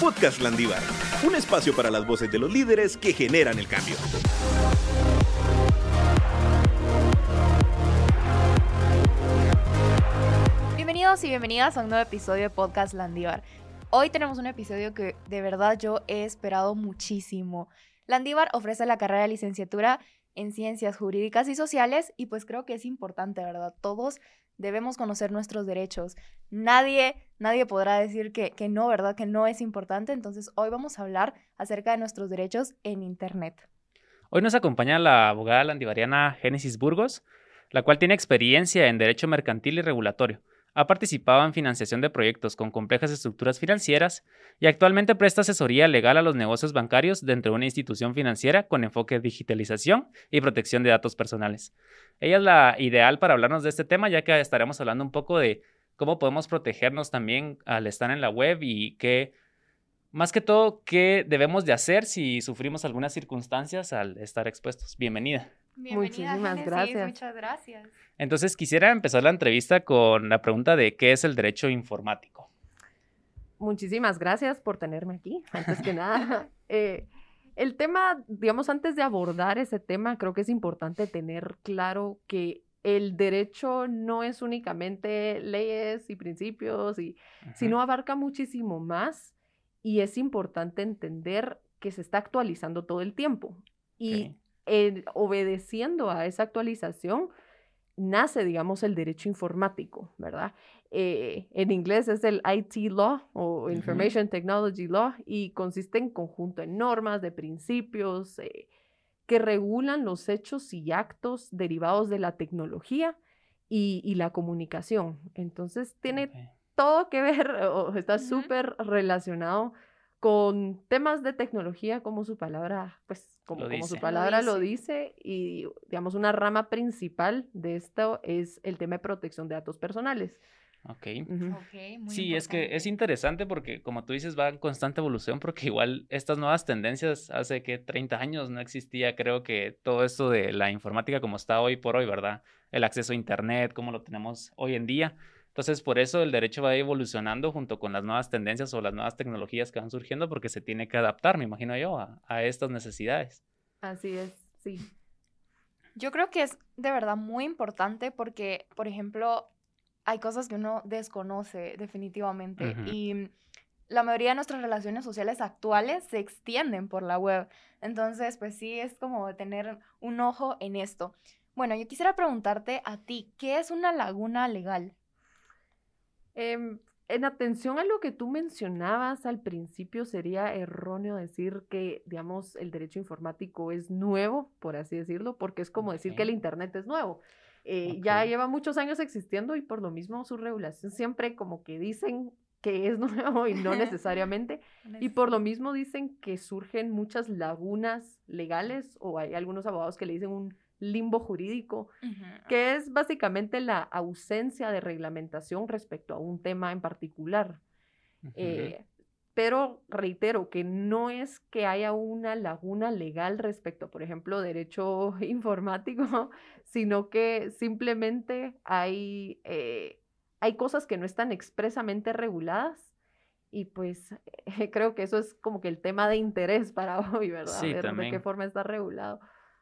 [0.00, 0.80] Podcast Landívar,
[1.26, 3.96] un espacio para las voces de los líderes que generan el cambio.
[10.74, 13.42] Bienvenidos y bienvenidas a un nuevo episodio de Podcast Landívar.
[13.90, 17.68] Hoy tenemos un episodio que de verdad yo he esperado muchísimo.
[18.06, 20.00] Landívar ofrece la carrera de licenciatura
[20.34, 23.74] en ciencias jurídicas y sociales y pues creo que es importante, ¿verdad?
[23.82, 24.18] Todos
[24.60, 26.16] debemos conocer nuestros derechos.
[26.50, 29.16] Nadie, nadie podrá decir que, que no, ¿verdad?
[29.16, 30.12] Que no es importante.
[30.12, 33.68] Entonces hoy vamos a hablar acerca de nuestros derechos en Internet.
[34.28, 37.24] Hoy nos acompaña la abogada landivariana Génesis Burgos,
[37.70, 40.40] la cual tiene experiencia en derecho mercantil y regulatorio.
[40.74, 44.24] Ha participado en financiación de proyectos con complejas estructuras financieras
[44.60, 48.84] y actualmente presta asesoría legal a los negocios bancarios dentro de una institución financiera con
[48.84, 51.74] enfoque de digitalización y protección de datos personales.
[52.20, 55.38] Ella es la ideal para hablarnos de este tema ya que estaremos hablando un poco
[55.38, 55.62] de
[55.96, 59.34] cómo podemos protegernos también al estar en la web y qué,
[60.12, 64.96] más que todo, qué debemos de hacer si sufrimos algunas circunstancias al estar expuestos.
[64.96, 65.59] Bienvenida.
[65.76, 67.06] Muchísimas gracias.
[67.06, 67.88] Muchas gracias.
[68.18, 72.50] Entonces quisiera empezar la entrevista con la pregunta de qué es el derecho informático.
[73.58, 76.48] Muchísimas gracias por tenerme aquí, antes que nada.
[76.72, 77.08] Eh,
[77.56, 82.62] el tema, digamos, antes de abordar ese tema, creo que es importante tener claro que
[82.84, 87.16] el derecho no es únicamente leyes y principios, y,
[87.54, 89.34] sino abarca muchísimo más
[89.82, 93.56] y es importante entender que se está actualizando todo el tiempo.
[93.98, 94.36] Y
[95.14, 97.28] obedeciendo a esa actualización,
[97.96, 100.54] nace, digamos, el derecho informático, ¿verdad?
[100.90, 106.62] Eh, en inglés es el IT Law o Information Technology Law y consiste en conjunto
[106.62, 108.68] de normas, de principios eh,
[109.26, 113.16] que regulan los hechos y actos derivados de la tecnología
[113.68, 115.20] y, la comunicación.
[115.34, 119.72] Entonces tiene todo que ver, o está súper relacionado
[120.20, 125.14] con temas de tecnología como su palabra, pues como, como su palabra lo dice.
[125.22, 130.38] y digamos una rama principal de esto es el tema de protección de datos personales.
[130.84, 131.06] Ok.
[132.08, 136.06] sí, es que es interesante porque como tú dices va en constante evolución porque igual
[136.08, 140.70] estas nuevas tendencias hace que 30 años no existía creo que todo esto de la
[140.70, 142.42] informática como está hoy por hoy, ¿verdad?
[142.70, 145.16] El acceso a internet como lo tenemos hoy en día
[145.50, 149.16] entonces, por eso el derecho va evolucionando junto con las nuevas tendencias o las nuevas
[149.16, 153.42] tecnologías que van surgiendo porque se tiene que adaptar, me imagino yo, a, estas necesidades.
[153.80, 154.32] Así es,
[154.62, 154.78] sí.
[155.96, 159.48] Yo creo que es de verdad muy importante porque, por ejemplo,
[160.04, 163.28] hay cosas que uno desconoce definitivamente y
[163.88, 167.48] la mayoría de nuestras relaciones sociales actuales se extienden por la web.
[167.80, 171.12] Entonces, pues sí, es como tener un ojo en esto.
[171.56, 174.94] Bueno, yo quisiera preguntarte a ti, ¿qué es una laguna legal?
[176.40, 176.78] Em,
[177.08, 182.70] en atención a lo que tú mencionabas al principio, sería erróneo decir que, digamos, el
[182.70, 186.86] derecho informático es nuevo, por así decirlo, porque es como decir que el Internet es
[186.86, 187.20] nuevo.
[187.64, 191.78] Eh, ya lleva muchos años existiendo y por lo mismo su regulación siempre como que
[191.78, 192.32] dicen
[192.62, 192.98] que es
[193.34, 194.60] nuevo y no necesariamente.
[194.98, 200.06] y por lo mismo dicen que surgen muchas lagunas legales o hay algunos abogados que
[200.06, 201.88] le dicen un limbo jurídico,
[202.48, 207.60] que es básicamente la ausencia de reglamentación respecto a un tema en particular.
[208.34, 208.84] Eh,
[209.34, 216.30] pero reitero que no es que haya una laguna legal respecto, por ejemplo, derecho informático,
[216.64, 220.00] sino que simplemente hay, eh,
[220.40, 222.92] hay cosas que no están expresamente reguladas
[223.50, 224.14] y pues
[224.72, 227.62] creo que eso es como que el tema de interés para hoy, ¿verdad?
[227.62, 229.20] Ver de qué forma está regulado.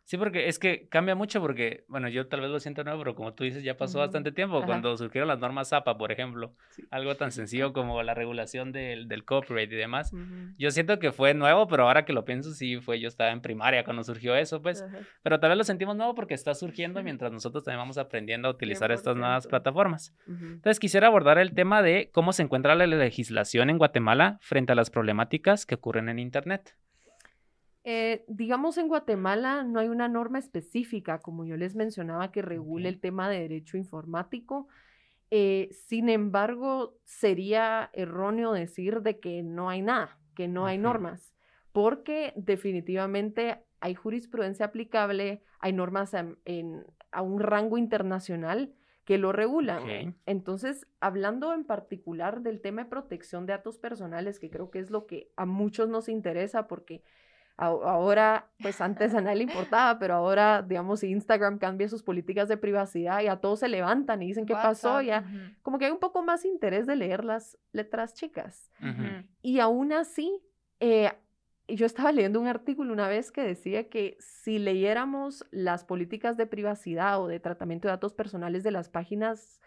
[0.09, 3.15] Sí, porque es que cambia mucho porque, bueno, yo tal vez lo siento nuevo, pero
[3.15, 4.63] como tú dices, ya pasó bastante tiempo.
[4.65, 6.55] Cuando surgieron las normas APA, por ejemplo,
[6.91, 10.15] algo tan sencillo como la regulación del, del copyright y demás,
[10.57, 13.43] yo siento que fue nuevo, pero ahora que lo pienso, sí fue, yo estaba en
[13.43, 14.83] primaria cuando surgió eso, pues,
[15.23, 18.53] pero tal vez lo sentimos nuevo porque está surgiendo mientras nosotros también vamos aprendiendo a
[18.53, 20.15] utilizar estas nuevas plataformas.
[20.27, 24.75] Entonces, quisiera abordar el tema de cómo se encuentra la legislación en Guatemala frente a
[24.75, 26.79] las problemáticas que ocurren en Internet.
[27.85, 32.89] Eh, digamos, en Guatemala no hay una norma específica, como yo les mencionaba, que regule
[32.89, 34.69] el tema de derecho informático.
[35.31, 41.35] Eh, sin embargo, sería erróneo decir de que no hay nada, que no hay normas,
[41.73, 50.17] porque definitivamente hay jurisprudencia aplicable, hay normas en, a un rango internacional que lo regulan.
[50.27, 54.91] Entonces, hablando en particular del tema de protección de datos personales, que creo que es
[54.91, 57.03] lo que a muchos nos interesa, porque
[57.59, 62.57] Ahora, pues antes a nadie le importaba, pero ahora, digamos, Instagram cambia sus políticas de
[62.57, 65.25] privacidad y a todos se levantan y dicen qué pasó, ya
[65.63, 68.71] como que hay un poco más interés de leer las letras chicas.
[69.43, 70.41] Y aún así,
[70.79, 71.13] eh,
[71.67, 76.47] yo estaba leyendo un artículo una vez que decía que si leyéramos las políticas de
[76.47, 79.61] privacidad o de tratamiento de datos personales de las páginas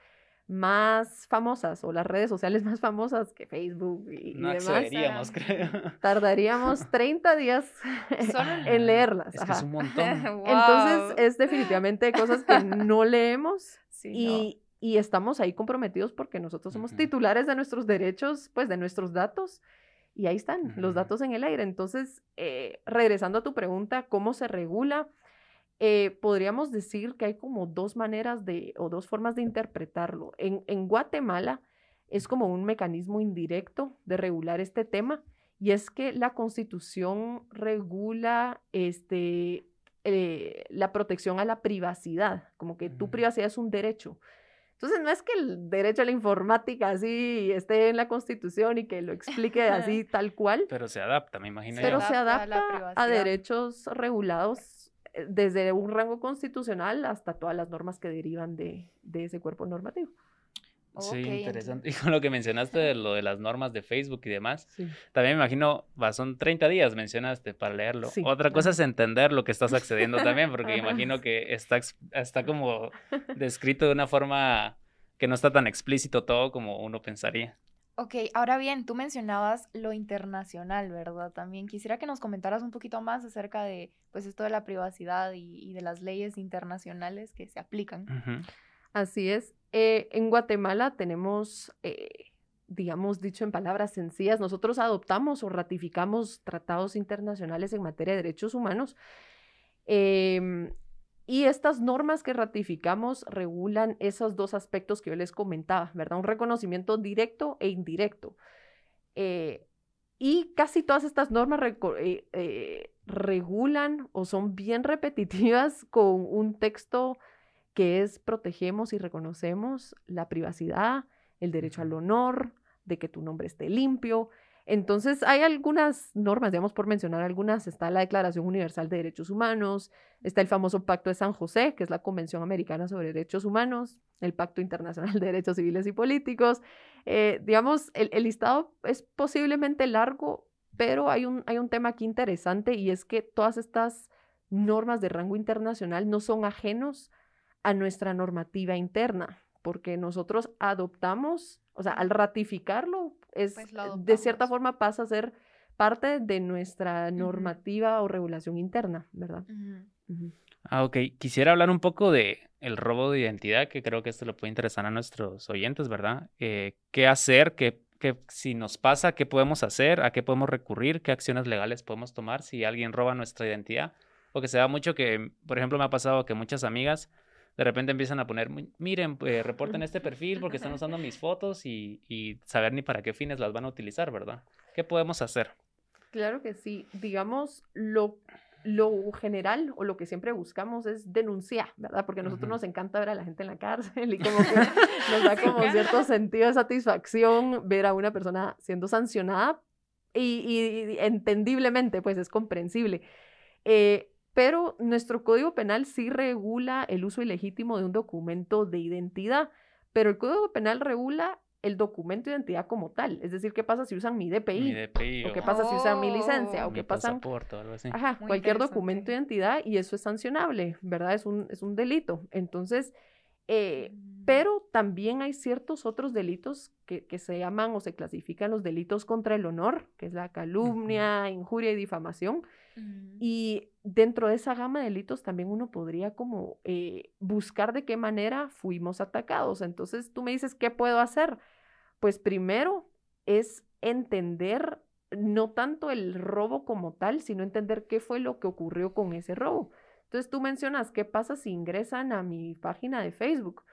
[0.51, 5.31] más famosas o las redes sociales más famosas que Facebook y, no demás.
[5.31, 5.69] creo.
[6.01, 7.73] Tardaríamos 30 días
[8.65, 9.33] en leerlas.
[9.33, 10.43] Es, que es un montón.
[10.45, 16.95] Entonces es definitivamente cosas que no leemos y, y, estamos ahí comprometidos porque nosotros somos
[16.95, 19.61] titulares de nuestros derechos, pues de nuestros datos.
[20.13, 21.63] Y ahí están los datos en el aire.
[21.63, 25.07] Entonces, eh, regresando a tu pregunta, ¿cómo se regula?
[25.83, 30.31] Eh, podríamos decir que hay como dos maneras de, o dos formas de interpretarlo.
[30.37, 31.59] En, en Guatemala
[32.07, 35.23] es como un mecanismo indirecto de regular este tema
[35.59, 39.65] y es que la constitución regula este,
[40.03, 44.19] eh, la protección a la privacidad, como que tu privacidad es un derecho.
[44.73, 48.85] Entonces, no es que el derecho a la informática así esté en la Constitución y
[48.85, 50.65] que lo explique así tal cual.
[50.69, 51.81] Pero se adapta, me imagino.
[51.81, 54.80] Pero se adapta a derechos regulados
[55.27, 60.11] desde un rango constitucional hasta todas las normas que derivan de, ese cuerpo normativo.
[60.99, 61.89] Sí, interesante.
[61.89, 64.67] Y con lo que mencionaste de lo de las normas de Facebook y demás,
[65.13, 68.09] también me imagino, va, son 30 días mencionaste para leerlo.
[68.25, 71.79] Otra cosa es entender lo que estás accediendo también, porque me imagino que está,
[72.11, 72.91] está como
[73.35, 74.77] descrito de una forma
[75.17, 77.57] que no está tan explícito todo como uno pensaría.
[77.95, 81.31] Ok, ahora bien, tú mencionabas lo internacional, ¿verdad?
[81.31, 85.33] También quisiera que nos comentaras un poquito más acerca de, pues, esto de la privacidad
[85.33, 88.05] y, de las leyes internacionales que se aplican.
[88.93, 89.53] Así es.
[89.71, 92.31] Eh, en Guatemala tenemos, eh,
[92.67, 98.53] digamos, dicho en palabras sencillas, nosotros adoptamos o ratificamos tratados internacionales en materia de derechos
[98.53, 98.95] humanos.
[99.85, 100.71] Em,
[101.31, 106.17] y estas normas que ratificamos regulan esos dos aspectos que yo les comentaba, ¿verdad?
[106.17, 108.35] Un reconocimiento directo e indirecto.
[109.15, 109.65] Eh,
[110.19, 111.61] y casi todas estas normas
[111.99, 117.17] eh, eh, regulan o son bien repetitivas con un texto
[117.73, 121.05] que es protegemos y reconocemos la privacidad,
[121.39, 124.31] el derecho al honor, de que tu nombre esté limpio,
[124.71, 129.91] entonces, hay algunas normas, digamos, por mencionar algunas, está la Declaración Universal de Derechos Humanos,
[130.23, 133.99] está el famoso Pacto de San José, que es la Convención Americana sobre Derechos Humanos,
[134.21, 136.61] el Pacto Internacional de Derechos Civiles y Políticos.
[137.05, 140.47] Eh, digamos, el, listado es posiblemente largo,
[140.77, 144.09] pero hay un, hay un tema aquí interesante y es que todas estas
[144.49, 147.11] normas de rango internacional no son ajenos
[147.61, 154.47] a nuestra normativa interna, porque nosotros adoptamos, o sea, al ratificarlo, es, pues, de cierta
[154.47, 155.33] forma pasa a ser
[155.77, 159.45] parte de nuestra normativa o regulación interna, ¿verdad?
[160.63, 160.97] Ah, ok.
[161.17, 164.49] Quisiera hablar un poco de el robo de identidad, que creo que esto le puede
[164.49, 166.29] interesar a nuestros oyentes, ¿verdad?
[166.39, 167.55] Eh, ¿Qué hacer?
[167.55, 170.01] ¿Qué, qué, si nos pasa, qué podemos hacer?
[170.01, 171.01] ¿A qué podemos recurrir?
[171.01, 173.93] ¿Qué acciones legales podemos tomar si alguien roba nuestra identidad?
[174.31, 177.09] Porque se da mucho que, por ejemplo, me ha pasado que muchas amigas
[177.61, 178.49] de repente empiezan a poner,
[178.79, 183.03] miren, pues, reporten este perfil porque están usando mis fotos y, y, saber ni para
[183.03, 184.41] qué fines las van a utilizar, ¿verdad?
[184.73, 185.51] ¿Qué podemos hacer?
[186.09, 186.87] Claro que sí.
[186.91, 188.17] Digamos, lo,
[188.63, 192.03] lo general o lo que siempre buscamos es denunciar, ¿verdad?
[192.07, 194.55] Porque a nosotros nos encanta ver a la gente en la cárcel y como que
[195.11, 199.61] nos da como cierto sentido de satisfacción ver a una persona siendo sancionada
[200.15, 203.03] y, y, entendiblemente, pues es comprensible.
[203.65, 209.49] Eh, pero nuestro Código Penal sí regula el uso ilegítimo de un documento de identidad,
[209.93, 213.19] pero el Código Penal regula el documento de identidad como tal.
[213.21, 214.71] Es decir, ¿qué pasa si usan mi DPI?
[215.25, 216.65] o, qué pasa si usan mi licencia?
[216.65, 217.09] ¿O qué pasa?
[217.11, 217.89] algo así.
[217.91, 221.13] Ajá, cualquier documento de identidad y eso es sancionable, ¿verdad?
[221.13, 222.27] Es un, es un delito.
[222.31, 222.93] Entonces,
[223.47, 223.93] eh.
[224.25, 229.05] Pero también hay ciertos otros delitos que, que, se llaman o se clasifican los delitos
[229.05, 232.43] contra el honor, que es la calumnia, injuria y difamación.
[233.19, 237.97] Y dentro de esa gama de delitos también uno podría como eh, buscar de qué
[237.97, 239.61] manera fuimos atacados.
[239.61, 241.37] Entonces tú me dices, ¿qué puedo hacer?
[241.99, 242.89] Pues primero
[243.25, 248.93] es entender no tanto el robo como tal, sino entender qué fue lo que ocurrió
[248.93, 249.71] con ese robo.
[250.03, 253.63] Entonces tú mencionas, ¿qué pasa si ingresan a mi página de Facebook?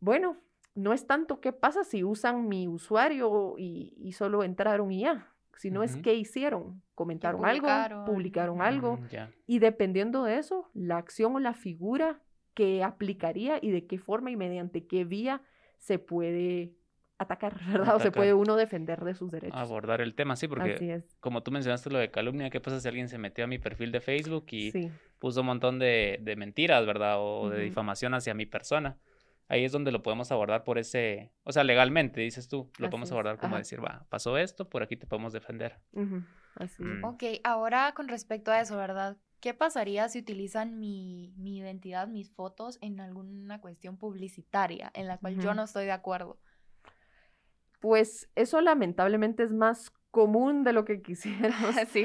[0.00, 0.36] Bueno,
[0.74, 5.34] no es tanto qué pasa si usan mi usuario y, y solo entraron y ya
[5.58, 6.82] sino es qué hicieron.
[6.94, 8.96] Comentaron algo, publicaron algo.
[8.96, 9.06] Mm,
[9.46, 12.20] y dependiendo de eso, la acción o la figura
[12.54, 15.42] que aplicaría y de qué forma y mediante qué vía
[15.76, 16.74] se puede
[17.18, 17.96] atacar, ¿verdad?
[17.96, 19.58] O se puede uno defender de sus derechos.
[19.58, 21.16] Abordar el tema, sí, porque Así es.
[21.20, 23.90] como tú mencionaste lo de calumnia, ¿qué pasa si alguien se metió a mi perfil
[23.92, 27.16] de Facebook y Sí, puso un montón de, de mentiras, ¿verdad?
[27.18, 28.96] O de difamación hacia mi persona.
[29.48, 32.90] Ahí es donde lo podemos abordar por ese, o sea, legalmente, dices tú, lo Así
[32.90, 33.58] podemos es, abordar como ajá.
[33.58, 35.80] decir, va, pasó esto, por aquí te podemos defender.
[36.56, 36.98] así es.
[37.00, 37.04] Mm.
[37.04, 39.16] Ok, ahora con respecto a eso, ¿verdad?
[39.40, 45.16] ¿Qué pasaría si utilizan mi, mi identidad, mis fotos en alguna cuestión publicitaria en la
[45.18, 46.38] cual yo no estoy de acuerdo?
[47.80, 51.74] Pues eso lamentablemente es más común de lo que quisiéramos.
[51.92, 52.04] sí,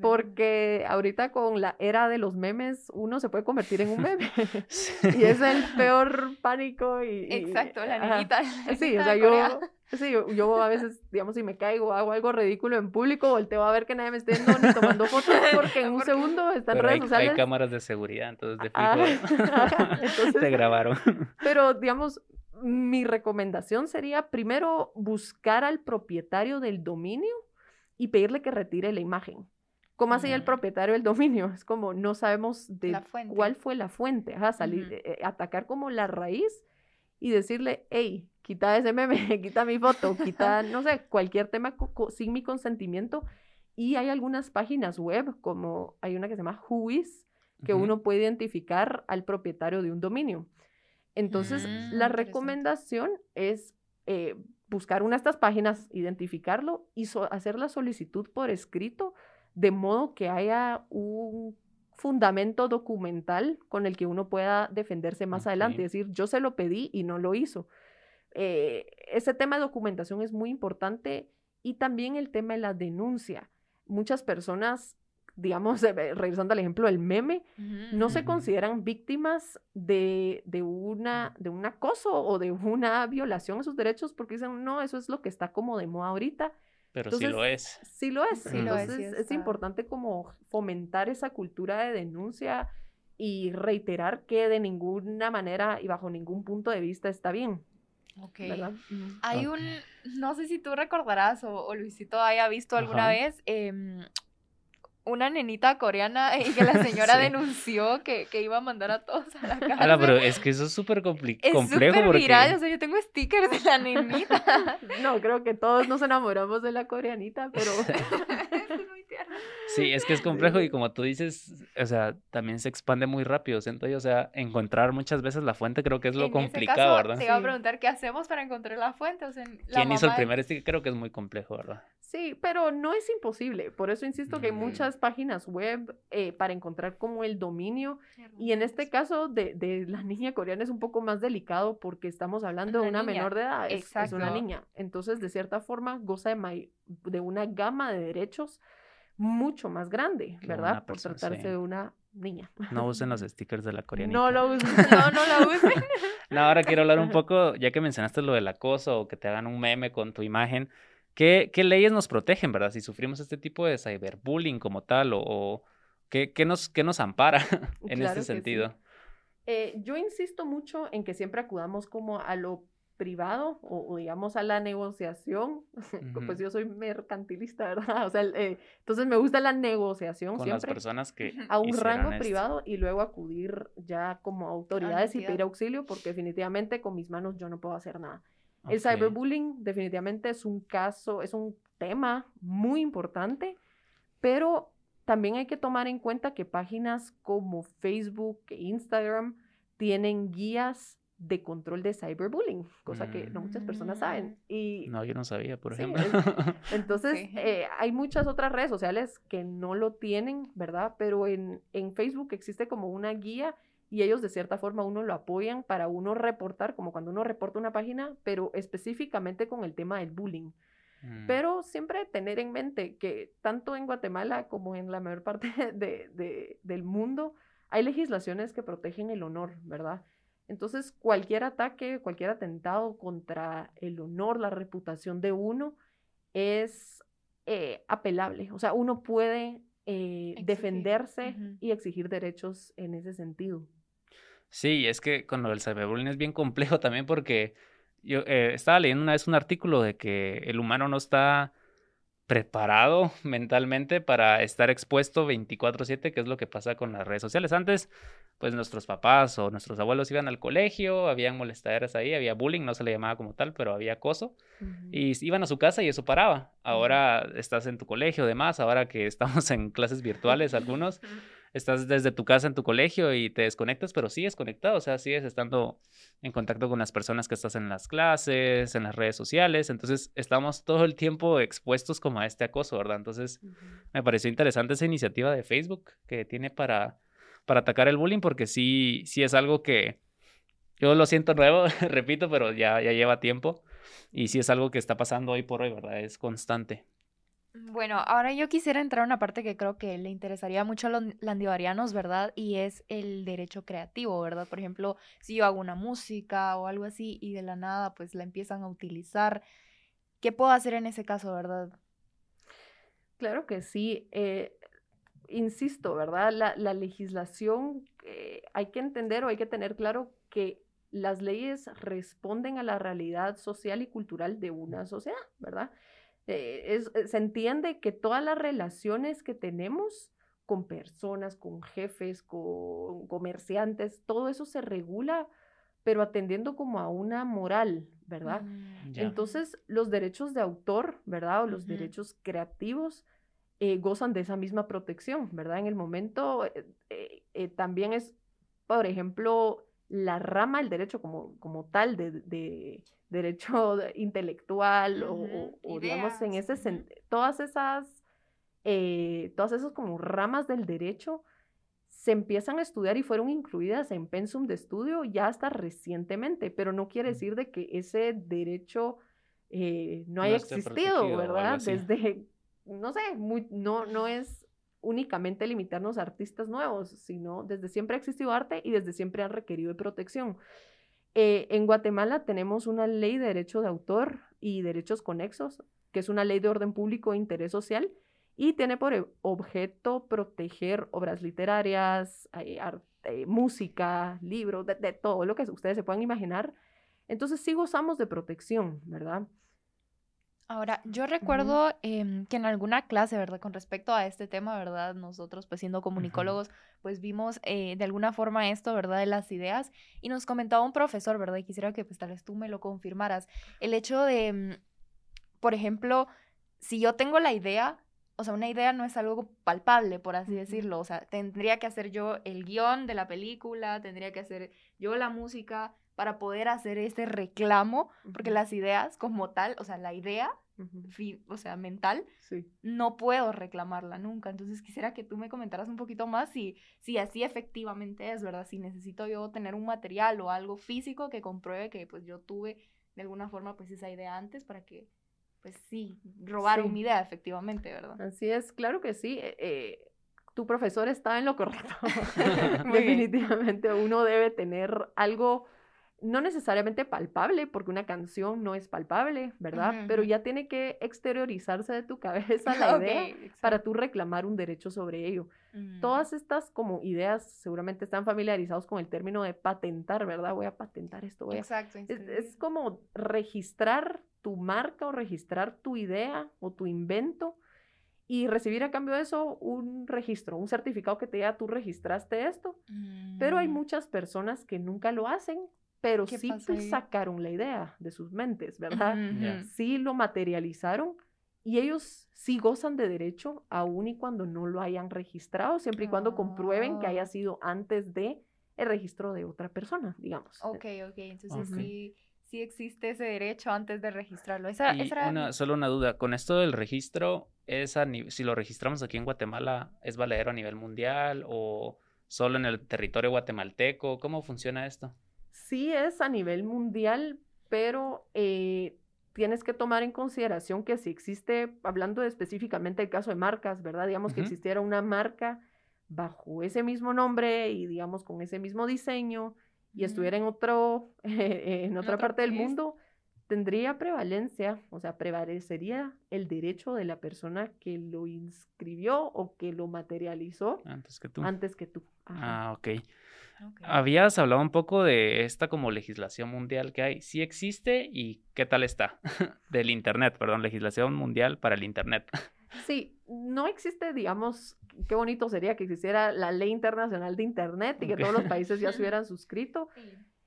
[0.00, 4.30] Porque ahorita con la era de los memes, uno se puede convertir en un meme.
[4.68, 5.08] Sí.
[5.18, 7.02] y es el peor pánico.
[7.04, 8.40] Y, y- Exacto, la niñita.
[8.42, 9.60] la Sí, niñita o sea, yo,
[9.92, 13.72] sí, yo, a veces, digamos, si me caigo, hago algo ridículo en público, volteo a
[13.72, 16.72] ver que nadie me esté viendo ni tomando fotos, porque en un Porque- segundo está
[16.72, 17.32] en Pero redes hay, hay sociales.
[17.36, 19.36] cámaras de seguridad, entonces de Ah, fijo
[20.02, 20.96] entonces- te grabaron.
[21.42, 22.20] Pero, digamos,
[22.62, 27.34] mi recomendación sería primero buscar al propietario del dominio
[28.00, 29.46] y pedirle que retire la imagen.
[29.96, 30.44] ¿Cómo hace el Mm.
[30.46, 31.52] propietario del dominio?
[31.54, 34.34] Es como no sabemos de cuál fue la fuente.
[34.34, 34.94] Ajá, salir, Ujú.
[35.04, 36.64] eh, atacar como la raíz
[37.20, 41.76] y decirle, hey, quita ese meme, quita mi foto, quita, no sé, cualquier tema
[42.10, 43.24] sin mi consentimiento.
[43.76, 47.26] Y hay algunas páginas web, como hay una que se llama Whois,
[47.64, 50.46] que uno puede identificar al propietario de un dominio.
[51.14, 52.24] Entonces, Mm, la interesante.
[52.24, 53.74] recomendación es
[54.06, 54.36] eh,
[54.70, 59.14] buscar una de estas páginas, identificarlo y so- hacer la solicitud por escrito,
[59.54, 61.56] de modo que haya un
[61.94, 65.84] fundamento documental con el que uno pueda defenderse más adelante.
[65.84, 67.68] Es decir, yo se lo pedí y no lo hizo.
[68.32, 71.30] Eh, ese tema de documentación es muy importante
[71.62, 73.50] y también el tema de la denuncia.
[73.86, 74.96] Muchas personas,
[75.36, 81.34] digamos, eh, regresando al ejemplo del meme, Ujú, no se consideran víctimas de, de, una,
[81.38, 85.08] de un acoso o de una violación a sus derechos porque dicen, no, eso es
[85.08, 86.52] lo que está como de moda ahorita.
[86.92, 87.78] Pero sí lo es.
[87.82, 88.40] Sí lo es.
[88.40, 92.68] Sí lo es, sí Entonces es importante como fomentar esa cultura de denuncia
[93.16, 97.62] y reiterar que de ninguna manera y bajo ningún punto de vista está bien,
[98.20, 98.38] Ok.
[98.38, 98.72] ¿verdad?
[99.22, 99.52] Hay Ok.
[99.52, 99.60] un,
[100.18, 103.10] no sé si tú recordarás o, o Luisito haya visto alguna Ajá.
[103.10, 103.98] vez em,
[105.04, 107.20] una nenita coreana y que la señora Sí.
[107.22, 109.76] denunció que, que iba a mandar a todos a la cárcel.
[109.80, 112.18] Ahora, pero es que eso es súper compli- es complejo súper porque...
[112.18, 114.78] viral, o sea, yo tengo stickers de la nenita.
[115.02, 117.70] No, creo que todos nos enamoramos de la coreanita, pero
[118.50, 119.36] Es muy tierno.
[119.74, 123.24] Sí, es que es complejo y como tú dices, o sea, también se expande muy
[123.24, 126.30] rápido, siento yo, o sea, encontrar muchas veces la fuente creo que es lo En
[126.30, 127.18] ese complicado, caso, ¿verdad?
[127.18, 129.24] Te iba a preguntar qué hacemos para encontrar la fuente.
[129.24, 130.64] O sea, la ¿Quién hizo el primer sticker?
[130.64, 131.82] Creo que es muy complejo, ¿verdad?
[132.10, 133.70] Sí, pero no es imposible.
[133.70, 134.56] Por eso insisto que hay Mm.
[134.58, 137.98] muchas páginas web eh, para encontrar como el dominio.
[138.38, 142.08] Y en este caso de, de la niña coreana es un poco más delicado porque
[142.08, 143.12] estamos hablando de Una niña.
[143.14, 143.66] menor de edad.
[143.70, 144.64] Es, es una niña.
[144.74, 148.60] Entonces, de cierta forma, goza de, may- de una gama de derechos
[149.16, 150.84] mucho más grande, ¿verdad?
[150.86, 151.48] Por tratarse sí.
[151.48, 152.50] de una niña.
[152.72, 154.18] No usen los stickers de la coreanita.
[154.18, 154.68] No lo usen.
[154.90, 155.84] No, no la usen.
[156.30, 159.28] No, ahora quiero hablar un poco, ya que mencionaste lo del acoso o que te
[159.28, 160.70] hagan un meme con tu imagen,
[161.14, 162.70] ¿qué, qué leyes nos protegen, verdad?
[162.70, 165.64] Si sufrimos este tipo de cyberbullying como tal o, o
[166.08, 167.38] ¿qué, qué nos, qué nos ampara
[167.88, 168.26] en Claro este sí.
[168.26, 168.74] sentido?
[169.46, 172.64] Eh, yo insisto mucho en que siempre acudamos como a lo
[172.96, 175.64] privado o, o digamos a la negociación.
[176.26, 178.06] Pues yo soy mercantilista, ¿verdad?
[178.06, 181.76] O sea, eh, entonces me gusta la negociación Con las siempre personas que a un
[181.78, 182.18] rango esto.
[182.18, 187.36] privado y luego acudir ya como autoridades y pedir auxilio porque definitivamente con mis manos
[187.38, 188.22] yo no puedo hacer nada.
[188.68, 193.56] El cyberbullying definitivamente es un caso, es un tema muy importante,
[194.20, 194.70] pero
[195.04, 199.36] también hay que tomar en cuenta que páginas como Facebook e Instagram
[199.76, 204.38] tienen guías de control de cyberbullying, cosa que no muchas personas saben.
[204.48, 206.02] Y No, yo no sabía, por Sí, ejemplo.
[206.72, 207.30] entonces, Sí.
[207.36, 210.94] eh, hay muchas otras redes sociales que no lo tienen, ¿verdad?
[210.98, 213.54] Pero en, en Facebook existe como una guía
[213.90, 217.58] y ellos de cierta forma uno lo apoyan para uno reportar, como cuando uno reporta
[217.58, 220.52] una página, pero específicamente con el tema del bullying.
[221.02, 221.26] Mm.
[221.26, 226.08] Pero siempre tener en mente que tanto en Guatemala como en la mayor parte de,
[226.14, 227.34] de- del mundo
[227.68, 230.02] hay legislaciones que protegen el honor, ¿verdad?
[230.48, 235.74] Entonces, cualquier ataque, cualquier atentado contra el honor, la reputación de uno
[236.34, 237.02] es
[237.46, 238.50] eh, apelable.
[238.52, 243.62] O sea, uno puede eh, defenderse y exigir derechos en ese sentido.
[244.50, 247.54] Sí, es que con lo del cyberbullying es bien complejo también porque
[248.02, 251.52] yo eh, estaba leyendo una vez un artículo de que el humano no está
[252.26, 257.52] preparado mentalmente para estar expuesto 24/7, que es lo que pasa con las redes sociales.
[257.52, 257.90] Antes,
[258.38, 262.74] pues nuestros papás o nuestros abuelos iban al colegio, habían molestaderas ahí, había bullying, no
[262.74, 264.34] se le llamaba como tal, pero había acoso,
[264.92, 266.52] y iban a su casa y eso paraba.
[266.62, 271.00] Ahora estás en tu colegio, demás, ahora que estamos en clases virtuales algunos
[271.52, 274.98] estás desde tu casa en tu colegio y te desconectas, pero sigues conectado, o sea,
[274.98, 275.80] sigues estando
[276.22, 280.12] en contacto con las personas que estás en las clases, en las redes sociales, entonces
[280.14, 282.96] estamos todo el tiempo expuestos como a este acoso, ¿verdad?
[282.96, 283.40] Entonces
[283.92, 286.98] me pareció interesante esa iniciativa de Facebook que tiene para,
[287.46, 290.00] para atacar el bullying, porque sí, sí es algo que
[290.78, 293.62] yo lo siento nuevo, repito, pero ya, ya lleva tiempo
[294.12, 296.00] y sí es algo que está pasando hoy por hoy, ¿verdad?
[296.00, 296.86] Es constante.
[297.52, 300.90] Bueno, ahora yo quisiera entrar a una parte que creo que le interesaría mucho a
[300.90, 302.32] los landivarianos, ¿verdad?
[302.36, 304.46] Y es el derecho creativo, ¿verdad?
[304.46, 308.14] Por ejemplo, si yo hago una música o algo así y de la nada pues
[308.14, 309.42] la empiezan a utilizar,
[310.20, 311.70] ¿qué puedo hacer en ese caso, verdad?
[313.18, 314.08] Claro que sí.
[314.12, 314.56] Eh,
[315.28, 316.32] insisto, ¿verdad?
[316.56, 322.58] La, legislación, eh, hay que entender o hay que tener claro que las leyes responden
[322.58, 325.70] a la realidad social y cultural de una sociedad, ¿verdad?
[326.30, 330.12] Eh, eh, se entiende que todas las relaciones que tenemos
[330.46, 335.28] con personas, con jefes, con comerciantes, todo eso se regula,
[335.82, 338.42] pero atendiendo como a una moral, ¿verdad?
[338.42, 341.44] Mm, Entonces, los derechos de autor, ¿verdad?
[341.44, 343.04] O los derechos creativos
[343.60, 345.58] eh, gozan de esa misma protección, ¿verdad?
[345.58, 346.44] En el momento
[347.56, 348.14] también es,
[348.66, 356.34] por ejemplo, la rama del derecho como, como tal de derecho intelectual o, digamos en
[356.34, 358.04] ese sentido, todas esas,
[358.64, 361.22] eh, todas esas como ramas del derecho
[361.88, 366.72] se empiezan a estudiar y fueron incluidas en pensum de estudio ya hasta recientemente, pero
[366.72, 368.98] no quiere decir de que ese derecho
[369.50, 371.60] eh, no haya existido, ¿verdad?
[371.62, 372.24] Desde,
[372.64, 374.46] no sé, muy, no, no es
[374.80, 379.32] únicamente limitarnos a artistas nuevos, sino desde siempre ha existido arte y desde siempre han
[379.32, 380.38] requerido de protección.
[381.14, 386.08] Eh, en Guatemala tenemos una ley de derecho de autor y derechos conexos, que es
[386.08, 387.90] una ley de orden público e interés social,
[388.36, 392.58] y tiene por e, objeto proteger obras literarias, eh,
[393.04, 396.54] eh, música, libros, de, todo lo que ustedes se puedan imaginar.
[397.08, 399.26] Entonces sí gozamos de protección, ¿verdad?
[400.50, 403.38] Ahora, yo recuerdo em, que en alguna clase, ¿verdad?
[403.38, 404.96] Con respecto a este tema, ¿verdad?
[404.96, 406.50] Nosotros, pues siendo comunicólogos,
[406.82, 408.98] pues vimos eh, de alguna forma esto, ¿verdad?
[408.98, 411.36] De las ideas y nos comentaba un profesor, ¿verdad?
[411.36, 413.28] Y quisiera que pues tal vez tú me lo confirmaras.
[413.60, 414.50] El hecho de, mm,
[415.38, 416.08] por ejemplo,
[416.58, 417.78] si yo tengo la idea,
[418.16, 420.80] o sea, una idea no es algo palpable, por así decirlo.
[420.80, 424.96] O sea, tendría que hacer yo el guion de la película, tendría que hacer yo
[424.96, 429.92] la música, para poder hacer ese reclamo, porque las ideas como tal, o sea, la
[429.92, 430.30] idea,
[431.28, 432.04] o sea, mental,
[432.62, 434.30] no puedo reclamarla nunca.
[434.30, 438.46] Entonces quisiera que tú me comentaras un poquito más si, si así efectivamente es, ¿verdad?
[438.46, 442.56] Si necesito yo tener un material o algo físico que compruebe que pues yo tuve
[442.96, 444.88] de alguna forma pues esa idea antes para que
[445.40, 448.00] pues sí, robar una idea efectivamente, ¿verdad?
[448.00, 449.18] Así es, claro que sí.
[449.22, 449.90] Eh, eh,
[450.34, 451.74] tu profesor está en lo correcto.
[452.72, 455.46] Definitivamente uno debe tener algo
[456.02, 459.84] no necesariamente palpable, porque una canción no es palpable, ¿verdad?
[459.86, 464.70] Pero ya tiene que exteriorizarse de tu cabeza la idea para tú reclamar un derecho
[464.70, 465.28] sobre ello.
[465.52, 465.80] Mm.
[465.80, 470.34] Todas estas como ideas seguramente están familiarizados con el término de patentar, ¿verdad?
[470.34, 471.26] Voy a patentar esto.
[471.26, 471.78] Voy Exacto.
[471.88, 477.36] Es, es, como registrar tu marca o registrar tu idea o tu invento
[478.06, 482.26] y recibir a cambio de eso un registro, un certificado que te diga tú registraste
[482.26, 482.58] esto.
[483.20, 483.52] Pero hay mm.
[483.52, 485.38] muchas personas que nunca lo hacen
[485.80, 486.30] pero sí
[486.68, 488.96] sacaron la idea de sus mentes, ¿verdad?
[489.52, 490.96] Sí lo materializaron
[491.42, 495.88] y ellos sí gozan de derecho aún y cuando no lo hayan registrado, siempre y
[495.88, 497.06] cuando comprueben que haya ah.
[497.06, 498.20] sido antes de
[498.56, 500.38] el registro de otra persona, digamos.
[500.42, 504.50] Ok, ok, entonces sí, sí existe ese derecho antes de registrarlo.
[505.32, 509.96] solo una duda, con esto del registro, es si lo registramos aquí en Guatemala, ¿es
[509.96, 513.98] valedero a nivel mundial o solo en el territorio guatemalteco?
[513.98, 514.94] ¿Cómo funciona esto?
[515.32, 518.78] Sí es a nivel mundial, pero eh,
[519.12, 523.86] tienes que tomar en consideración que si existe, hablando específicamente del caso de marcas, ¿verdad?
[523.86, 525.40] Digamos que existiera una marca
[525.88, 529.34] bajo ese mismo nombre y digamos con ese mismo diseño
[529.74, 532.76] y estuviera en otro, en otra parte del mundo,
[533.26, 539.52] tendría prevalencia, o sea, prevalecería el derecho de la persona que lo inscribió o que
[539.52, 541.22] lo materializó Antes que tú.
[541.22, 541.84] antes que tú.
[542.06, 542.48] Ajá.
[542.48, 542.68] Ah, ok.
[543.62, 547.02] Habías hablado un poco de esta como legislación mundial que hay.
[547.02, 549.00] ¿Sí existe y qué tal está?
[549.50, 552.08] Del Internet, perdón, legislación mundial para el Internet.
[552.66, 557.86] Sí, no existe, digamos, qué bonito sería que existiera la ley internacional de Internet y
[557.86, 559.68] que todos los países ya se hubieran suscrito.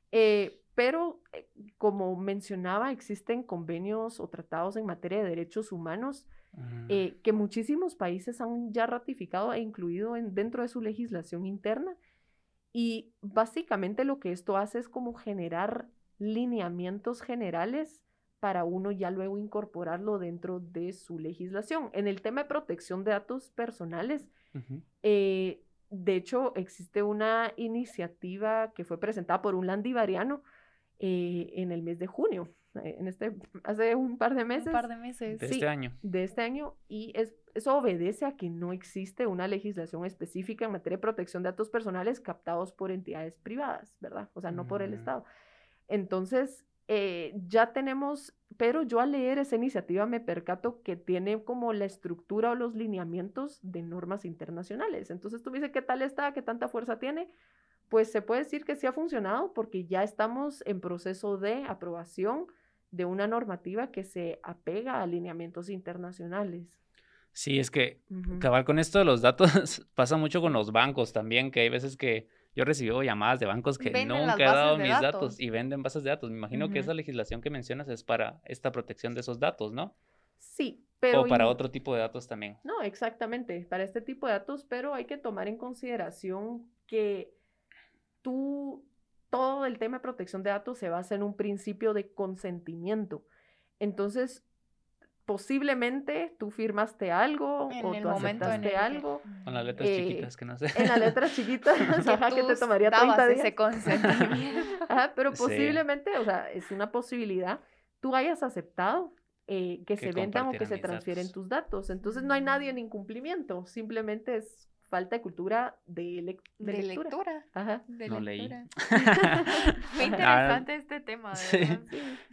[0.10, 6.86] Eh, pero, eh, como mencionaba, existen convenios o tratados en materia de derechos humanos Mm,
[6.90, 11.96] eh, que muchísimos países han ya ratificado e incluido en, dentro de su legislación interna.
[12.74, 18.02] Y básicamente lo que esto hace es como generar lineamientos generales
[18.40, 21.90] para uno ya luego incorporarlo dentro de su legislación.
[21.94, 24.28] En el tema de protección de datos personales,
[25.02, 30.44] eh, de hecho, existe una iniciativa que fue presentada por un landivariano
[31.00, 34.88] eh, en el mes de junio, en este, hace un par de meses Un par
[34.88, 35.40] de meses.
[35.40, 35.54] De Sí.
[35.56, 35.92] este año.
[36.02, 40.72] de este año y es, eso obedece a que no existe una legislación específica en
[40.72, 44.30] materia de protección de datos personales captados por entidades privadas, ¿verdad?
[44.34, 44.96] O sea, no por el Mm.
[44.96, 45.26] Estado.
[45.88, 51.72] Entonces, eh, ya tenemos, pero yo al leer esa iniciativa me percato que tiene como
[51.74, 55.10] la estructura o los lineamientos de normas internacionales.
[55.10, 56.34] Entonces tú me dices, ¿qué tal está?
[56.34, 57.30] ¿Qué tanta fuerza tiene?
[57.90, 62.48] Pues se puede decir que sí ha funcionado porque ya estamos en proceso de aprobación
[62.94, 66.80] de una normativa que se apega a lineamientos internacionales.
[67.32, 68.40] Sí, es que Ujú.
[68.40, 69.50] cabal con esto de los datos
[69.96, 73.80] pasa mucho con los bancos también, que hay veces que yo recibo llamadas de bancos
[73.80, 75.02] que Venden nunca he dado mis datos.
[75.02, 76.30] datos y venden bases de datos.
[76.30, 79.96] Me imagino que esa legislación que mencionas es para esta protección de esos datos, ¿no?
[80.38, 81.22] Sí, pero...
[81.24, 82.58] o para otro tipo de datos también.
[82.64, 87.34] No, exactamente, para este tipo de datos, pero hay que tomar en consideración que
[88.22, 88.86] tú,
[89.34, 93.26] todo el tema de protección de datos se basa en un principio de consentimiento.
[93.80, 94.44] Entonces,
[95.26, 100.38] posiblemente tú firmaste algo En o tú el aceptaste algo Con las letras Eh, chiquitas
[100.38, 100.68] que no sé.
[100.76, 103.40] en las letras chiquitas, ajá, que te tú tomaría dabas 30 días.
[103.40, 104.62] ese consentimiento.
[104.90, 105.38] Ajá, pero Sí.
[105.44, 107.60] posiblemente, o sea, es una posibilidad,
[108.02, 109.14] tú hayas aceptado
[109.48, 111.34] eh, que, Que se vendan o que se transfieren datos.
[111.34, 111.90] tus datos.
[111.90, 116.84] Entonces no hay nadie en incumplimiento, simplemente es falta de cultura de, lec- de De
[116.84, 117.10] lectura.
[117.10, 117.46] lectura.
[117.56, 117.82] Ajá.
[117.88, 118.48] De No leí.
[119.94, 121.58] Fue interesante este tema, de Sí.
[121.58, 121.80] verdad.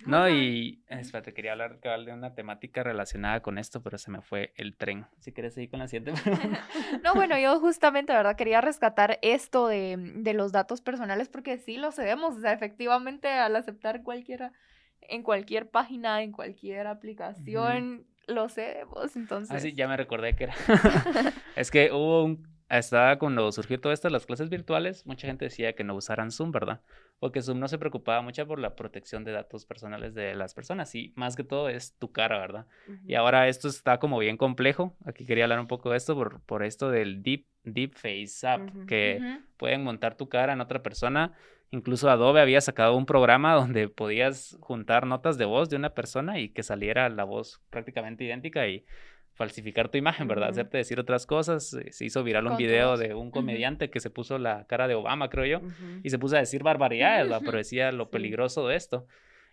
[0.05, 4.53] No, y espérate, quería hablar de una temática relacionada con esto, pero se me fue
[4.57, 5.07] el tren.
[5.21, 6.61] Si quieres seguir con la siguiente pregunta.
[7.03, 8.37] No, bueno, yo justamente, ¿verdad?
[8.37, 13.29] Quería rescatar esto de, de los datos personales porque sí lo cedemos, o sea, efectivamente
[13.29, 14.53] al aceptar cualquiera,
[15.01, 19.55] en cualquier página, en cualquier aplicación, lo cedemos, entonces...
[19.55, 20.55] Ah, sí, ya me recordé que era.
[21.57, 22.49] es que hubo un.
[22.69, 26.53] Estaba cuando surgió todo esto las clases virtuales, mucha gente decía que no usaran Zoom,
[26.53, 26.81] ¿verdad?
[27.19, 30.95] Porque Zoom no se preocupaba mucho por la protección de datos personales de las personas
[30.95, 32.67] y más que todo es tu cara, ¿verdad?
[33.09, 34.97] Y ahora esto está como bien complejo.
[35.05, 38.71] Aquí quería hablar un poco de esto por, por esto del Deep, deep Face App,
[38.87, 41.33] que pueden montar tu cara en otra persona.
[41.73, 46.39] Incluso Adobe había sacado un programa donde podías juntar notas de voz de una persona
[46.39, 48.85] y que saliera la voz prácticamente idéntica y
[49.35, 50.49] falsificar tu imagen, ¿verdad?
[50.49, 50.53] Ujú.
[50.53, 51.73] Hacerte decir otras cosas.
[51.75, 54.95] Eh, Se hizo viral un video de un comediante que se puso la cara de
[54.95, 56.01] Obama, creo yo, Ujú.
[56.03, 57.43] y se puso a decir barbaridades, ¿verdad?
[57.45, 59.07] pero decía lo peligroso de esto.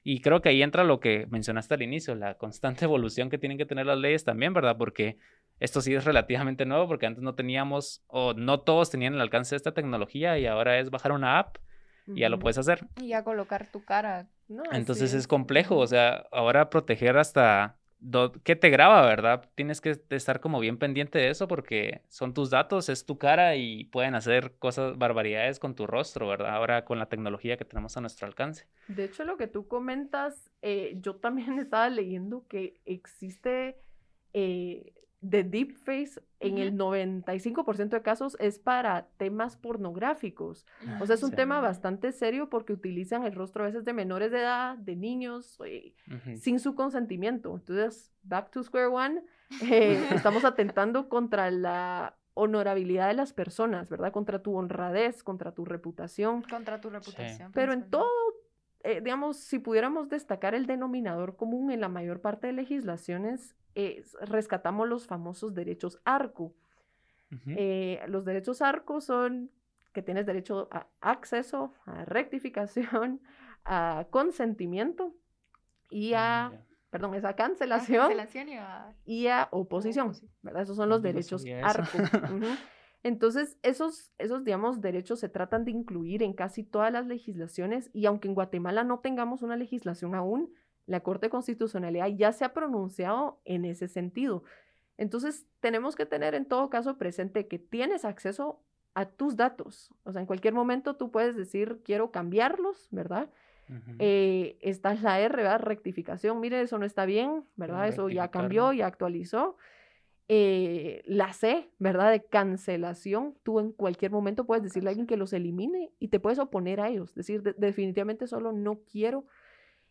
[0.04, 3.58] Y creo que ahí entra lo que mencionaste al inicio, la constante evolución que tienen
[3.58, 4.78] que tener las leyes también, ¿verdad?
[4.78, 5.18] Porque
[5.60, 9.56] esto sí es relativamente nuevo, porque antes no teníamos, o no todos tenían el alcance
[9.56, 11.58] de esta tecnología y ahora es bajar una app
[12.08, 12.86] y ya lo puedes hacer.
[13.02, 14.28] Y ya colocar tu cara.
[14.48, 19.50] No, Entonces es complejo, o sea, ahora proteger hasta do- qué te graba, ¿verdad?
[19.56, 23.56] Tienes que estar como bien pendiente de eso porque son tus datos, es tu cara
[23.56, 26.56] y pueden hacer cosas, barbaridades con tu rostro, ¿verdad?
[26.56, 28.67] Ahora con la tecnología que tenemos a nuestro alcance.
[28.88, 33.78] De hecho, lo que tú comentas, eh, yo también estaba leyendo que existe
[34.34, 40.66] eh, de deepface en el 95% de casos es para temas pornográficos.
[41.02, 41.36] O sea, es un Sí.
[41.36, 45.60] tema bastante serio porque utilizan el rostro a veces de menores de edad, de niños,
[45.66, 45.94] eh,
[46.40, 47.56] sin su consentimiento.
[47.56, 49.24] Entonces, back to square one,
[49.64, 54.12] eh, estamos atentando contra la honorabilidad de las personas, ¿verdad?
[54.12, 56.44] Contra tu honradez, contra tu reputación.
[56.44, 57.52] Contra tu reputación.
[57.54, 58.08] Pero en todo,
[58.84, 64.16] eh, digamos, si pudiéramos destacar el denominador común en la mayor parte de legislaciones, es-
[64.22, 66.54] rescatamos los famosos derechos ARCO.
[67.48, 69.52] Eh, los derechos ARCO son
[69.94, 73.22] que tienes derecho a acceso, a rectificación,
[73.66, 75.13] a consentimiento
[75.90, 76.66] y a, Mm, ya.
[76.90, 80.13] perdón, es a Ah, cancelación cancelación y a- y a oposición.
[80.42, 80.62] ¿verdad?
[80.63, 81.44] Esos son los No, derechos.
[81.63, 81.98] ARCO.
[83.04, 88.06] Entonces, esos, esos, digamos, derechos se tratan de incluir en casi todas las legislaciones y
[88.06, 90.52] aunque en Guatemala no tengamos una legislación aún,
[90.88, 94.43] La Corte de Constitucionalidad ya se ha pronunciado en ese sentido.
[94.97, 98.63] Entonces, tenemos que tener en todo caso presente que tienes acceso
[98.95, 99.93] a tus datos.
[100.04, 103.30] O sea, en cualquier momento tú puedes decir, quiero cambiarlos, ¿verdad?
[104.00, 105.60] Eh, esta es la R, ¿verdad?
[105.60, 107.89] Rectificación, mire, eso no está bien, ¿verdad?
[107.89, 109.58] Eso ya cambió, ya actualizó.
[110.30, 112.12] Eh, la C, ¿verdad?
[112.12, 116.19] De cancelación, tú en cualquier momento puedes decirle a alguien que los elimine y te
[116.19, 119.26] puedes oponer a ellos, decir, definitivamente solo no quiero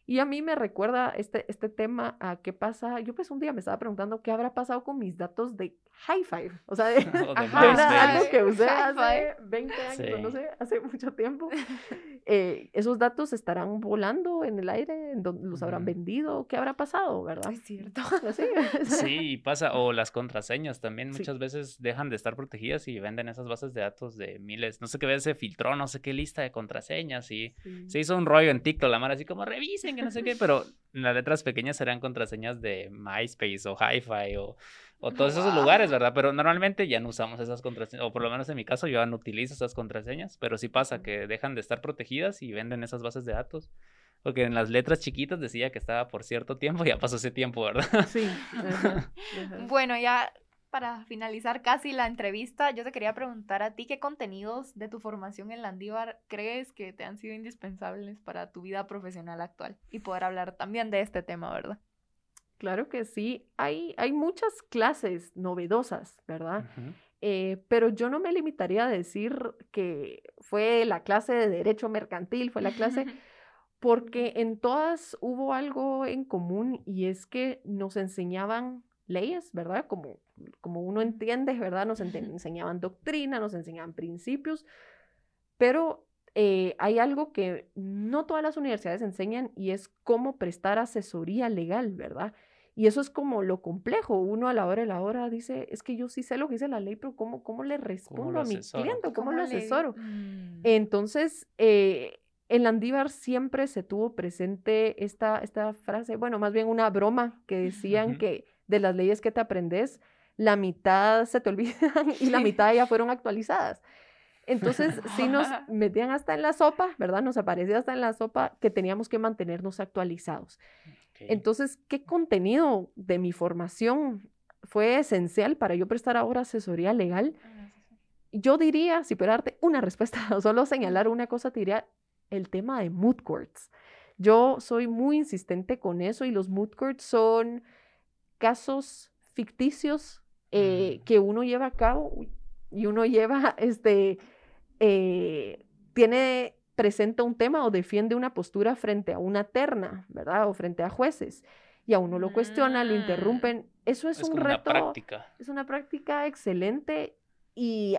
[0.09, 3.01] y a mí me recuerda este, este tema a qué pasa.
[3.01, 6.23] Yo pues un día me estaba preguntando qué habrá pasado con mis datos de High
[6.23, 6.53] Five.
[6.67, 6.99] O sea, de,
[7.37, 11.49] algo que usé hace 20 años, no sé, hace mucho tiempo.
[12.29, 16.49] Eh, esos datos estarán volando en el aire, en donde los habrán vendido.
[16.49, 17.53] ¿Qué habrá pasado, verdad?
[17.53, 18.01] Es cierto.
[18.85, 19.75] Sí, pasa.
[19.75, 23.83] O las contraseñas también muchas veces dejan de estar protegidas y venden esas bases de
[23.83, 24.81] datos de miles.
[24.81, 27.55] No sé qué vez se filtró, no sé qué lista de contraseñas y
[27.87, 30.35] se hizo un rollo en TikTok, la mar así como revisen que no sé qué,
[30.35, 34.57] pero las letras pequeñas serán contraseñas de MySpace o HiFi o,
[34.99, 36.13] o todos esos lugares, ¿verdad?
[36.15, 39.05] Pero normalmente ya no usamos esas contraseñas, o por lo menos en mi caso yo
[39.07, 43.03] no utilizo esas contraseñas, pero sí pasa que dejan de estar protegidas y venden esas
[43.03, 43.71] bases de datos.
[44.23, 47.63] Porque en las letras chiquitas decía que estaba por cierto tiempo, ya pasó ese tiempo,
[47.63, 47.85] ¿verdad?
[48.09, 48.29] Sí.
[49.69, 50.33] Bueno, ya
[50.71, 55.01] para finalizar casi la entrevista, yo te quería preguntar a ti qué contenidos de tu
[55.01, 60.01] formación en Landívar crees que te han sido indispensables para tu vida profesional actual y
[60.01, 61.79] poder hablar también de este tema, ¿verdad?
[62.59, 66.65] Claro que sí, hay, hay muchas clases novedosas, ¿verdad?
[67.21, 72.51] Eh, pero yo no me limitaría a decir que fue la clase de derecho mercantil,
[72.51, 73.05] fue la clase,
[73.79, 79.87] porque en todas hubo algo en común y es que nos enseñaban leyes, ¿verdad?
[79.87, 80.21] Como,
[80.61, 81.87] como uno entiende, ¿verdad?
[81.87, 84.65] Nos enseñaban doctrina, nos enseñaban principios,
[85.59, 91.49] pero eh, hay algo que no todas las universidades enseñan y es cómo prestar asesoría
[91.49, 92.35] legal, ¿verdad?
[92.79, 94.21] Y eso es como lo complejo.
[94.21, 96.57] Uno a la hora de la hora dice, es que yo sí sé lo que
[96.57, 99.15] dice la ley, pero ¿cómo, cómo le respondo a mi cliente?
[99.15, 99.95] ¿Cómo, lo asesoro?
[99.97, 100.61] Mm.
[100.63, 106.91] Entonces, eh, en Landívar siempre se tuvo presente esta, esta frase, bueno, más bien una
[106.91, 109.99] broma que decían que de las leyes que te aprendes,
[110.37, 113.83] la mitad se te olvidan y la mitad ya fueron actualizadas.
[114.47, 117.23] Entonces, sí nos metían hasta en la sopa, ¿verdad?
[117.23, 120.61] Nos aparecía hasta en la sopa que teníamos que mantenernos actualizados.
[121.21, 124.31] Entonces, ¿qué contenido de mi formación
[124.63, 127.35] fue esencial para yo prestar ahora asesoría legal?
[127.43, 127.71] Ah,
[128.33, 131.87] yo diría, si pudiera darte una respuesta o solo señalar una cosa, te diría
[132.31, 133.71] el tema de mood courts.
[134.19, 137.63] Yo soy muy insistente con eso y los mood courts son
[138.39, 142.27] casos ficticios eh, que uno lleva a cabo
[142.71, 144.19] y uno lleva, este,
[144.81, 150.49] eh, tiene, presenta un tema o defiende una postura frente a una terna, ¿verdad?
[150.49, 151.43] O frente a jueces.
[151.87, 152.97] Y a uno lo cuestiona, lo mm.
[152.97, 153.67] interrumpen.
[153.85, 154.65] Eso es, un reto.
[154.65, 155.27] práctica.
[155.39, 157.17] Es una práctica excelente
[157.55, 157.97] y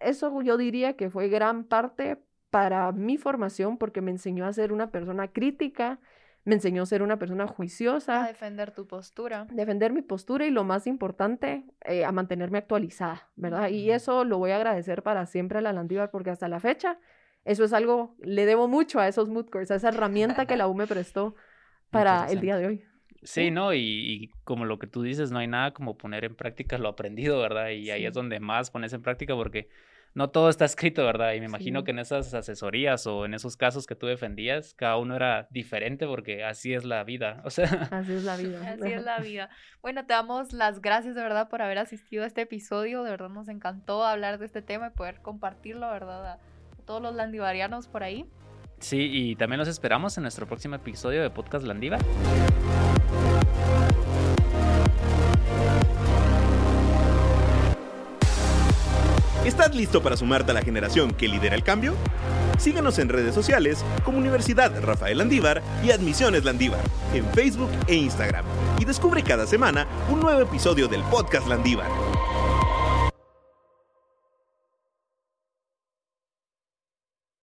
[0.00, 2.18] eso yo diría que fue gran parte
[2.50, 5.98] para mi formación porque me enseñó a ser una persona crítica,
[6.44, 8.24] me enseñó a ser una persona juiciosa.
[8.24, 9.46] A defender tu postura.
[9.50, 13.68] Defender mi postura y lo más importante, eh, a mantenerme actualizada, ¿verdad?
[13.70, 16.98] Y eso lo voy a agradecer para siempre a la Landívar porque hasta la fecha,
[17.44, 20.66] eso es algo, le debo mucho a esos mood courts, a esa herramienta que la
[20.66, 21.34] U me prestó
[21.90, 22.84] para el día de hoy.
[23.22, 23.72] Sí, ¿no?
[23.72, 26.88] Y, y, como lo que tú dices, no hay nada como poner en práctica lo
[26.88, 27.70] aprendido, ¿verdad?
[27.70, 29.68] Y ahí es donde más pones en práctica porque
[30.14, 31.32] no todo está escrito, ¿verdad?
[31.32, 34.96] Y me imagino que en esas asesorías o en esos casos que tú defendías, cada
[34.96, 37.88] uno era diferente porque así es la vida, o sea.
[37.90, 38.60] Así es la vida.
[38.70, 39.50] Así es la vida.
[39.82, 43.28] Bueno, te damos las gracias de verdad por haber asistido a este episodio, de verdad
[43.28, 46.38] nos encantó hablar de este tema y poder compartirlo, ¿verdad?
[46.84, 48.26] Todos los landivarianos por ahí.
[48.78, 51.98] Sí, y también los esperamos en nuestro próximo episodio de Podcast Landiva.
[59.44, 61.94] ¿Estás listo para sumarte a la generación que lidera el cambio?
[62.58, 66.80] Síguenos en redes sociales como Universidad Rafael Landívar y Admisiones Landívar
[67.12, 68.44] en Facebook e Instagram
[68.78, 71.88] y descubre cada semana un nuevo episodio del podcast Landívar.